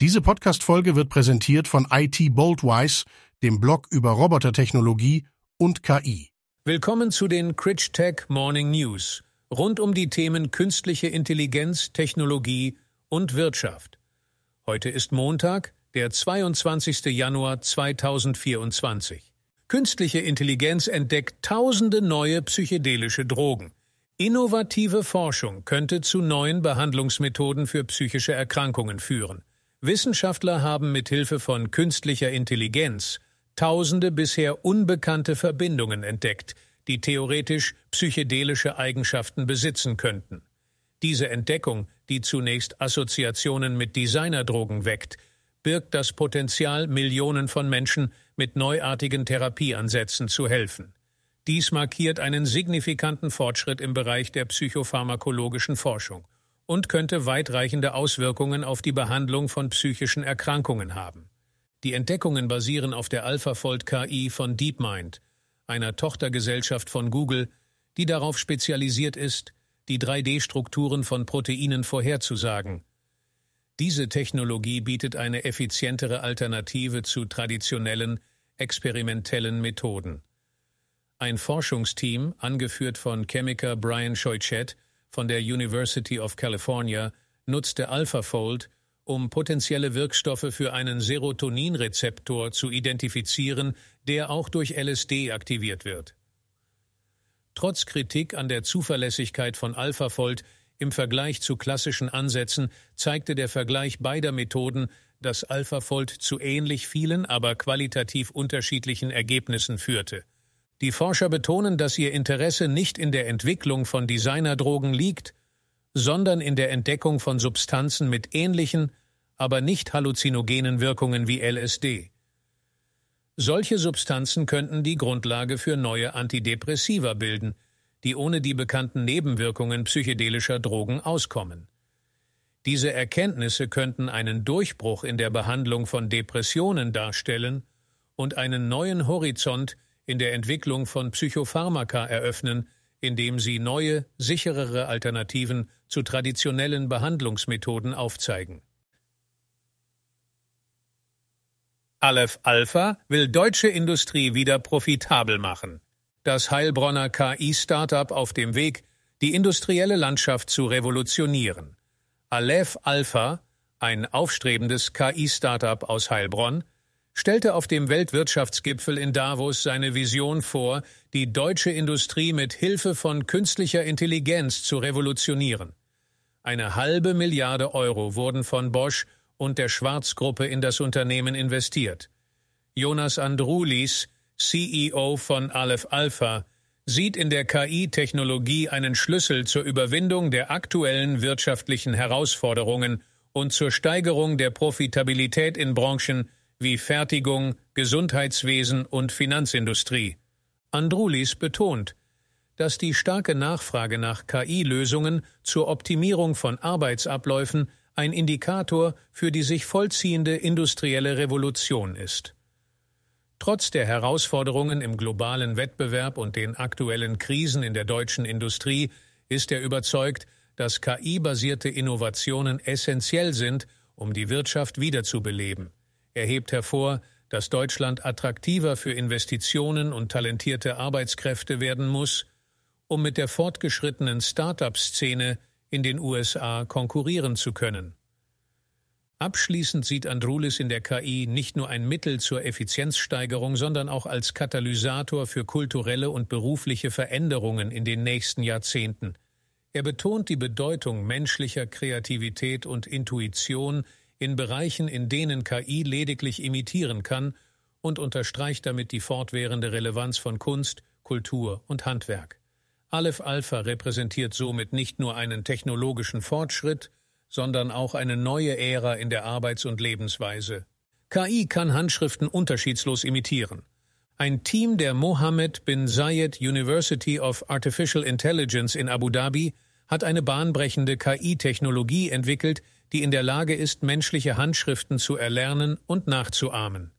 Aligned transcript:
Diese 0.00 0.20
Podcast-Folge 0.20 0.94
wird 0.94 1.08
präsentiert 1.08 1.66
von 1.66 1.88
IT 1.90 2.32
Boldwise, 2.32 3.04
dem 3.42 3.58
Blog 3.58 3.88
über 3.90 4.12
Robotertechnologie 4.12 5.26
und 5.56 5.82
KI. 5.82 6.30
Willkommen 6.64 7.10
zu 7.10 7.26
den 7.26 7.56
Critch 7.56 7.90
Tech 7.90 8.28
Morning 8.28 8.70
News 8.70 9.24
rund 9.52 9.80
um 9.80 9.94
die 9.94 10.08
Themen 10.08 10.52
künstliche 10.52 11.08
Intelligenz, 11.08 11.92
Technologie 11.92 12.78
und 13.08 13.34
Wirtschaft. 13.34 13.98
Heute 14.68 14.88
ist 14.88 15.10
Montag, 15.10 15.74
der 15.94 16.10
22. 16.10 17.06
Januar 17.06 17.60
2024. 17.60 19.32
Künstliche 19.66 20.20
Intelligenz 20.20 20.86
entdeckt 20.86 21.42
tausende 21.42 22.02
neue 22.02 22.40
psychedelische 22.42 23.26
Drogen. 23.26 23.72
Innovative 24.16 25.02
Forschung 25.02 25.64
könnte 25.64 26.02
zu 26.02 26.22
neuen 26.22 26.62
Behandlungsmethoden 26.62 27.66
für 27.66 27.82
psychische 27.82 28.32
Erkrankungen 28.32 29.00
führen. 29.00 29.42
Wissenschaftler 29.80 30.60
haben 30.60 30.90
mit 30.90 31.08
Hilfe 31.08 31.38
von 31.38 31.70
künstlicher 31.70 32.30
Intelligenz 32.30 33.20
tausende 33.54 34.10
bisher 34.10 34.64
unbekannte 34.64 35.36
Verbindungen 35.36 36.02
entdeckt, 36.02 36.56
die 36.88 37.00
theoretisch 37.00 37.74
psychedelische 37.92 38.76
Eigenschaften 38.76 39.46
besitzen 39.46 39.96
könnten. 39.96 40.42
Diese 41.02 41.28
Entdeckung, 41.28 41.86
die 42.08 42.20
zunächst 42.22 42.80
Assoziationen 42.80 43.76
mit 43.76 43.94
Designerdrogen 43.94 44.84
weckt, 44.84 45.16
birgt 45.62 45.94
das 45.94 46.12
Potenzial, 46.12 46.88
Millionen 46.88 47.46
von 47.46 47.68
Menschen 47.68 48.12
mit 48.34 48.56
neuartigen 48.56 49.26
Therapieansätzen 49.26 50.26
zu 50.26 50.48
helfen. 50.48 50.92
Dies 51.46 51.70
markiert 51.70 52.18
einen 52.18 52.46
signifikanten 52.46 53.30
Fortschritt 53.30 53.80
im 53.80 53.94
Bereich 53.94 54.32
der 54.32 54.44
psychopharmakologischen 54.46 55.76
Forschung 55.76 56.26
und 56.68 56.90
könnte 56.90 57.24
weitreichende 57.24 57.94
Auswirkungen 57.94 58.62
auf 58.62 58.82
die 58.82 58.92
Behandlung 58.92 59.48
von 59.48 59.70
psychischen 59.70 60.22
Erkrankungen 60.22 60.94
haben. 60.94 61.30
Die 61.82 61.94
Entdeckungen 61.94 62.46
basieren 62.46 62.92
auf 62.92 63.08
der 63.08 63.24
AlphaFold 63.24 63.86
KI 63.86 64.28
von 64.28 64.58
DeepMind, 64.58 65.22
einer 65.66 65.96
Tochtergesellschaft 65.96 66.90
von 66.90 67.10
Google, 67.10 67.48
die 67.96 68.04
darauf 68.04 68.38
spezialisiert 68.38 69.16
ist, 69.16 69.54
die 69.88 69.98
3D-Strukturen 69.98 71.04
von 71.04 71.24
Proteinen 71.24 71.84
vorherzusagen. 71.84 72.84
Diese 73.80 74.10
Technologie 74.10 74.82
bietet 74.82 75.16
eine 75.16 75.44
effizientere 75.44 76.20
Alternative 76.20 77.00
zu 77.00 77.24
traditionellen, 77.24 78.20
experimentellen 78.58 79.62
Methoden. 79.62 80.20
Ein 81.18 81.38
Forschungsteam, 81.38 82.34
angeführt 82.36 82.98
von 82.98 83.26
Chemiker 83.26 83.74
Brian 83.74 84.16
Scheuchet, 84.16 84.76
von 85.10 85.28
der 85.28 85.40
University 85.40 86.18
of 86.18 86.36
California 86.36 87.12
nutzte 87.46 87.88
AlphaFold, 87.88 88.68
um 89.04 89.30
potenzielle 89.30 89.94
Wirkstoffe 89.94 90.46
für 90.50 90.74
einen 90.74 91.00
Serotoninrezeptor 91.00 92.52
zu 92.52 92.70
identifizieren, 92.70 93.74
der 94.06 94.30
auch 94.30 94.48
durch 94.48 94.76
LSD 94.76 95.32
aktiviert 95.32 95.84
wird. 95.84 96.14
Trotz 97.54 97.86
Kritik 97.86 98.34
an 98.34 98.48
der 98.48 98.62
Zuverlässigkeit 98.62 99.56
von 99.56 99.74
AlphaFold 99.74 100.44
im 100.78 100.92
Vergleich 100.92 101.40
zu 101.40 101.56
klassischen 101.56 102.08
Ansätzen 102.08 102.70
zeigte 102.94 103.34
der 103.34 103.48
Vergleich 103.48 103.98
beider 103.98 104.30
Methoden, 104.30 104.88
dass 105.20 105.42
AlphaFold 105.42 106.10
zu 106.10 106.38
ähnlich 106.38 106.86
vielen, 106.86 107.26
aber 107.26 107.56
qualitativ 107.56 108.30
unterschiedlichen 108.30 109.10
Ergebnissen 109.10 109.78
führte. 109.78 110.22
Die 110.80 110.92
Forscher 110.92 111.28
betonen, 111.28 111.76
dass 111.76 111.98
ihr 111.98 112.12
Interesse 112.12 112.68
nicht 112.68 112.98
in 112.98 113.10
der 113.10 113.28
Entwicklung 113.28 113.84
von 113.84 114.06
Designerdrogen 114.06 114.94
liegt, 114.94 115.34
sondern 115.94 116.40
in 116.40 116.54
der 116.54 116.70
Entdeckung 116.70 117.18
von 117.18 117.38
Substanzen 117.38 118.08
mit 118.08 118.34
ähnlichen, 118.34 118.92
aber 119.36 119.60
nicht 119.60 119.92
halluzinogenen 119.92 120.80
Wirkungen 120.80 121.26
wie 121.26 121.40
LSD. 121.40 122.10
Solche 123.36 123.78
Substanzen 123.78 124.46
könnten 124.46 124.82
die 124.82 124.96
Grundlage 124.96 125.58
für 125.58 125.76
neue 125.76 126.14
Antidepressiva 126.14 127.14
bilden, 127.14 127.54
die 128.04 128.14
ohne 128.14 128.40
die 128.40 128.54
bekannten 128.54 129.04
Nebenwirkungen 129.04 129.84
psychedelischer 129.84 130.60
Drogen 130.60 131.00
auskommen. 131.00 131.66
Diese 132.66 132.92
Erkenntnisse 132.92 133.68
könnten 133.68 134.08
einen 134.08 134.44
Durchbruch 134.44 135.04
in 135.04 135.18
der 135.18 135.30
Behandlung 135.30 135.86
von 135.86 136.08
Depressionen 136.08 136.92
darstellen 136.92 137.64
und 138.14 138.36
einen 138.36 138.68
neuen 138.68 139.06
Horizont 139.06 139.76
in 140.08 140.18
der 140.18 140.32
Entwicklung 140.32 140.86
von 140.86 141.10
Psychopharmaka 141.10 142.06
eröffnen, 142.06 142.68
indem 143.02 143.38
sie 143.38 143.58
neue, 143.58 144.06
sicherere 144.16 144.86
Alternativen 144.86 145.70
zu 145.86 146.02
traditionellen 146.02 146.88
Behandlungsmethoden 146.88 147.92
aufzeigen. 147.92 148.62
Aleph 152.00 152.38
Alpha 152.42 152.98
will 153.08 153.28
deutsche 153.28 153.68
Industrie 153.68 154.32
wieder 154.32 154.58
profitabel 154.58 155.38
machen. 155.38 155.82
Das 156.22 156.50
Heilbronner 156.50 157.10
KI-Startup 157.10 158.10
auf 158.10 158.32
dem 158.32 158.54
Weg, 158.54 158.84
die 159.20 159.34
industrielle 159.34 159.96
Landschaft 159.96 160.48
zu 160.48 160.66
revolutionieren. 160.66 161.76
Aleph 162.30 162.78
Alpha, 162.82 163.42
ein 163.78 164.06
aufstrebendes 164.06 164.94
KI-Startup 164.94 165.82
aus 165.82 166.10
Heilbronn, 166.10 166.64
stellte 167.18 167.54
auf 167.54 167.66
dem 167.66 167.88
Weltwirtschaftsgipfel 167.88 168.96
in 168.96 169.12
Davos 169.12 169.64
seine 169.64 169.92
Vision 169.92 170.40
vor, 170.40 170.82
die 171.12 171.32
deutsche 171.32 171.70
Industrie 171.72 172.32
mit 172.32 172.52
Hilfe 172.52 172.94
von 172.94 173.26
künstlicher 173.26 173.82
Intelligenz 173.82 174.62
zu 174.62 174.78
revolutionieren. 174.78 175.72
Eine 176.44 176.76
halbe 176.76 177.14
Milliarde 177.14 177.74
Euro 177.74 178.14
wurden 178.14 178.44
von 178.44 178.70
Bosch 178.70 179.04
und 179.36 179.58
der 179.58 179.68
Schwarzgruppe 179.68 180.46
in 180.46 180.60
das 180.60 180.78
Unternehmen 180.78 181.34
investiert. 181.34 182.08
Jonas 182.76 183.18
Andrulis, 183.18 184.06
CEO 184.36 185.16
von 185.16 185.50
Aleph 185.50 185.88
Alpha, 185.90 186.46
sieht 186.86 187.16
in 187.16 187.30
der 187.30 187.44
KI-Technologie 187.44 188.68
einen 188.68 188.94
Schlüssel 188.94 189.44
zur 189.44 189.64
Überwindung 189.64 190.30
der 190.30 190.52
aktuellen 190.52 191.20
wirtschaftlichen 191.20 191.94
Herausforderungen 191.94 193.02
und 193.32 193.52
zur 193.52 193.72
Steigerung 193.72 194.38
der 194.38 194.50
Profitabilität 194.50 195.56
in 195.56 195.74
Branchen, 195.74 196.30
wie 196.60 196.76
Fertigung, 196.76 197.54
Gesundheitswesen 197.74 198.84
und 198.84 199.12
Finanzindustrie. 199.12 200.16
Andrulis 200.72 201.36
betont, 201.36 201.94
dass 202.56 202.78
die 202.78 202.94
starke 202.94 203.36
Nachfrage 203.36 203.96
nach 203.98 204.26
KI-Lösungen 204.26 205.24
zur 205.44 205.68
Optimierung 205.68 206.34
von 206.34 206.58
Arbeitsabläufen 206.58 207.70
ein 207.94 208.12
Indikator 208.12 208.94
für 209.12 209.30
die 209.30 209.44
sich 209.44 209.66
vollziehende 209.66 210.34
industrielle 210.34 211.16
Revolution 211.16 211.94
ist. 211.94 212.34
Trotz 213.38 213.70
der 213.70 213.86
Herausforderungen 213.86 214.80
im 214.80 214.96
globalen 214.96 215.56
Wettbewerb 215.56 216.18
und 216.18 216.34
den 216.34 216.56
aktuellen 216.56 217.18
Krisen 217.18 217.62
in 217.62 217.72
der 217.72 217.84
deutschen 217.84 218.24
Industrie 218.24 218.90
ist 219.28 219.52
er 219.52 219.60
überzeugt, 219.60 220.26
dass 220.56 220.80
KI-basierte 220.80 221.68
Innovationen 221.68 222.58
essentiell 222.58 223.32
sind, 223.32 223.68
um 223.94 224.12
die 224.12 224.28
Wirtschaft 224.28 224.80
wiederzubeleben. 224.80 225.70
Er 226.14 226.26
hebt 226.26 226.52
hervor, 226.52 227.00
dass 227.28 227.50
Deutschland 227.50 228.04
attraktiver 228.04 228.76
für 228.76 228.92
Investitionen 228.92 229.92
und 229.92 230.10
talentierte 230.10 230.76
Arbeitskräfte 230.76 231.60
werden 231.60 231.86
muss, 231.86 232.26
um 232.86 233.02
mit 233.02 233.16
der 233.18 233.28
fortgeschrittenen 233.28 234.20
Start-up-Szene 234.20 235.38
in 235.70 235.82
den 235.82 235.98
USA 235.98 236.64
konkurrieren 236.64 237.36
zu 237.36 237.52
können. 237.52 237.94
Abschließend 239.20 239.84
sieht 239.84 240.06
Andrulis 240.06 240.60
in 240.60 240.68
der 240.68 240.80
KI 240.80 241.26
nicht 241.28 241.56
nur 241.56 241.68
ein 241.68 241.88
Mittel 241.88 242.20
zur 242.20 242.44
Effizienzsteigerung, 242.44 243.56
sondern 243.56 243.88
auch 243.88 244.06
als 244.06 244.32
Katalysator 244.32 245.26
für 245.26 245.44
kulturelle 245.44 246.10
und 246.10 246.28
berufliche 246.28 246.92
Veränderungen 246.92 247.72
in 247.72 247.84
den 247.84 248.04
nächsten 248.04 248.44
Jahrzehnten. 248.44 249.14
Er 249.72 249.82
betont 249.82 250.28
die 250.28 250.36
Bedeutung 250.36 251.04
menschlicher 251.04 251.66
Kreativität 251.66 252.64
und 252.64 252.86
Intuition 252.86 253.84
in 254.18 254.36
Bereichen, 254.36 254.88
in 254.88 255.08
denen 255.08 255.44
KI 255.44 255.82
lediglich 255.82 256.42
imitieren 256.42 257.02
kann 257.02 257.36
und 257.80 257.98
unterstreicht 257.98 258.66
damit 258.66 258.92
die 258.92 259.00
fortwährende 259.00 259.72
Relevanz 259.72 260.18
von 260.18 260.38
Kunst, 260.38 260.82
Kultur 261.02 261.62
und 261.66 261.86
Handwerk. 261.86 262.38
Aleph 262.90 263.20
Alpha 263.20 263.60
repräsentiert 263.60 264.34
somit 264.34 264.72
nicht 264.72 264.98
nur 264.98 265.14
einen 265.14 265.44
technologischen 265.44 266.22
Fortschritt, 266.22 266.90
sondern 267.28 267.70
auch 267.70 267.94
eine 267.94 268.16
neue 268.16 268.56
Ära 268.56 268.94
in 268.94 269.10
der 269.10 269.24
Arbeits- 269.24 269.66
und 269.66 269.80
Lebensweise. 269.80 270.64
KI 271.10 271.46
kann 271.46 271.72
Handschriften 271.72 272.28
unterschiedslos 272.28 273.04
imitieren. 273.04 273.62
Ein 274.16 274.42
Team 274.42 274.78
der 274.78 274.94
Mohammed 274.94 275.64
bin 275.64 275.86
Zayed 275.86 276.40
University 276.40 277.20
of 277.20 277.48
Artificial 277.48 278.02
Intelligence 278.02 278.74
in 278.74 278.88
Abu 278.88 279.10
Dhabi 279.10 279.54
hat 279.86 280.02
eine 280.02 280.22
bahnbrechende 280.22 280.96
KI-Technologie 280.96 282.10
entwickelt, 282.10 282.62
die 282.92 283.02
in 283.02 283.10
der 283.10 283.22
Lage 283.22 283.54
ist, 283.54 283.82
menschliche 283.82 284.36
Handschriften 284.36 284.98
zu 284.98 285.16
erlernen 285.16 285.78
und 285.86 286.06
nachzuahmen. 286.06 286.92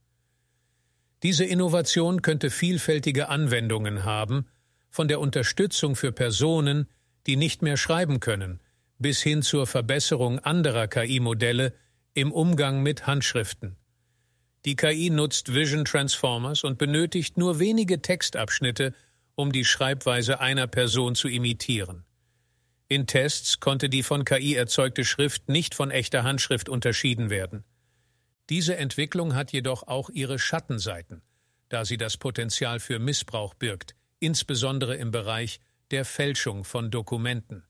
Diese 1.23 1.43
Innovation 1.43 2.21
könnte 2.21 2.49
vielfältige 2.49 3.29
Anwendungen 3.29 4.05
haben, 4.05 4.47
von 4.89 5.07
der 5.07 5.19
Unterstützung 5.19 5.95
für 5.95 6.11
Personen, 6.11 6.87
die 7.27 7.35
nicht 7.35 7.61
mehr 7.61 7.77
schreiben 7.77 8.19
können, 8.19 8.59
bis 8.97 9.21
hin 9.21 9.41
zur 9.41 9.67
Verbesserung 9.67 10.39
anderer 10.39 10.87
KI-Modelle, 10.87 11.73
im 12.13 12.31
Umgang 12.31 12.81
mit 12.81 13.07
Handschriften. 13.07 13.77
Die 14.65 14.75
KI 14.75 15.09
nutzt 15.09 15.53
Vision 15.53 15.85
Transformers 15.85 16.63
und 16.63 16.77
benötigt 16.77 17.37
nur 17.37 17.59
wenige 17.59 18.01
Textabschnitte, 18.01 18.93
um 19.35 19.51
die 19.51 19.63
Schreibweise 19.63 20.41
einer 20.41 20.67
Person 20.67 21.15
zu 21.15 21.29
imitieren. 21.29 22.03
In 22.91 23.05
Tests 23.05 23.59
konnte 23.59 23.87
die 23.87 24.01
von 24.01 24.25
KI 24.25 24.55
erzeugte 24.55 25.05
Schrift 25.05 25.47
nicht 25.47 25.75
von 25.75 25.91
echter 25.91 26.23
Handschrift 26.23 26.69
unterschieden 26.69 27.29
werden. 27.29 27.63
Diese 28.49 28.77
Entwicklung 28.77 29.35
hat 29.35 29.51
jedoch 29.51 29.83
auch 29.83 30.09
ihre 30.09 30.39
Schattenseiten, 30.39 31.21
da 31.69 31.85
sie 31.85 31.97
das 31.97 32.17
Potenzial 32.17 32.79
für 32.79 32.97
Missbrauch 32.97 33.53
birgt, 33.53 33.93
insbesondere 34.19 34.95
im 34.95 35.11
Bereich 35.11 35.59
der 35.91 36.03
Fälschung 36.03 36.63
von 36.63 36.89
Dokumenten. 36.89 37.63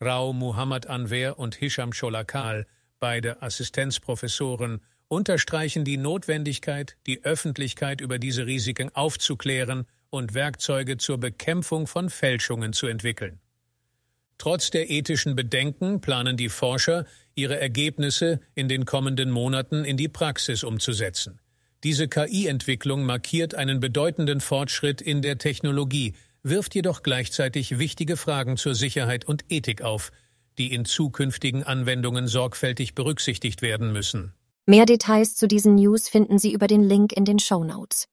Rao 0.00 0.32
Muhammad 0.32 0.86
Anwer 0.86 1.36
und 1.40 1.56
Hisham 1.56 1.92
Sholakal, 1.92 2.68
beide 3.00 3.42
Assistenzprofessoren, 3.42 4.82
unterstreichen 5.08 5.84
die 5.84 5.96
Notwendigkeit, 5.96 6.96
die 7.08 7.24
Öffentlichkeit 7.24 8.00
über 8.00 8.20
diese 8.20 8.46
Risiken 8.46 8.94
aufzuklären 8.94 9.88
und 10.10 10.32
Werkzeuge 10.32 10.96
zur 10.96 11.18
Bekämpfung 11.18 11.88
von 11.88 12.08
Fälschungen 12.08 12.72
zu 12.72 12.86
entwickeln. 12.86 13.40
Trotz 14.38 14.70
der 14.70 14.90
ethischen 14.90 15.36
Bedenken 15.36 16.00
planen 16.00 16.36
die 16.36 16.48
Forscher, 16.48 17.06
ihre 17.34 17.58
Ergebnisse 17.58 18.40
in 18.54 18.68
den 18.68 18.84
kommenden 18.84 19.30
Monaten 19.30 19.84
in 19.84 19.96
die 19.96 20.08
Praxis 20.08 20.64
umzusetzen. 20.64 21.40
Diese 21.82 22.08
KI-Entwicklung 22.08 23.04
markiert 23.04 23.54
einen 23.54 23.80
bedeutenden 23.80 24.40
Fortschritt 24.40 25.00
in 25.00 25.22
der 25.22 25.38
Technologie, 25.38 26.14
wirft 26.42 26.74
jedoch 26.74 27.02
gleichzeitig 27.02 27.78
wichtige 27.78 28.16
Fragen 28.16 28.56
zur 28.56 28.74
Sicherheit 28.74 29.24
und 29.24 29.44
Ethik 29.50 29.82
auf, 29.82 30.10
die 30.58 30.72
in 30.72 30.84
zukünftigen 30.84 31.62
Anwendungen 31.62 32.26
sorgfältig 32.26 32.94
berücksichtigt 32.94 33.62
werden 33.62 33.92
müssen. 33.92 34.34
Mehr 34.66 34.86
Details 34.86 35.36
zu 35.36 35.46
diesen 35.46 35.74
News 35.74 36.08
finden 36.08 36.38
Sie 36.38 36.52
über 36.52 36.66
den 36.66 36.82
Link 36.82 37.12
in 37.12 37.24
den 37.24 37.38
Show 37.38 37.64
Notes. 37.64 38.08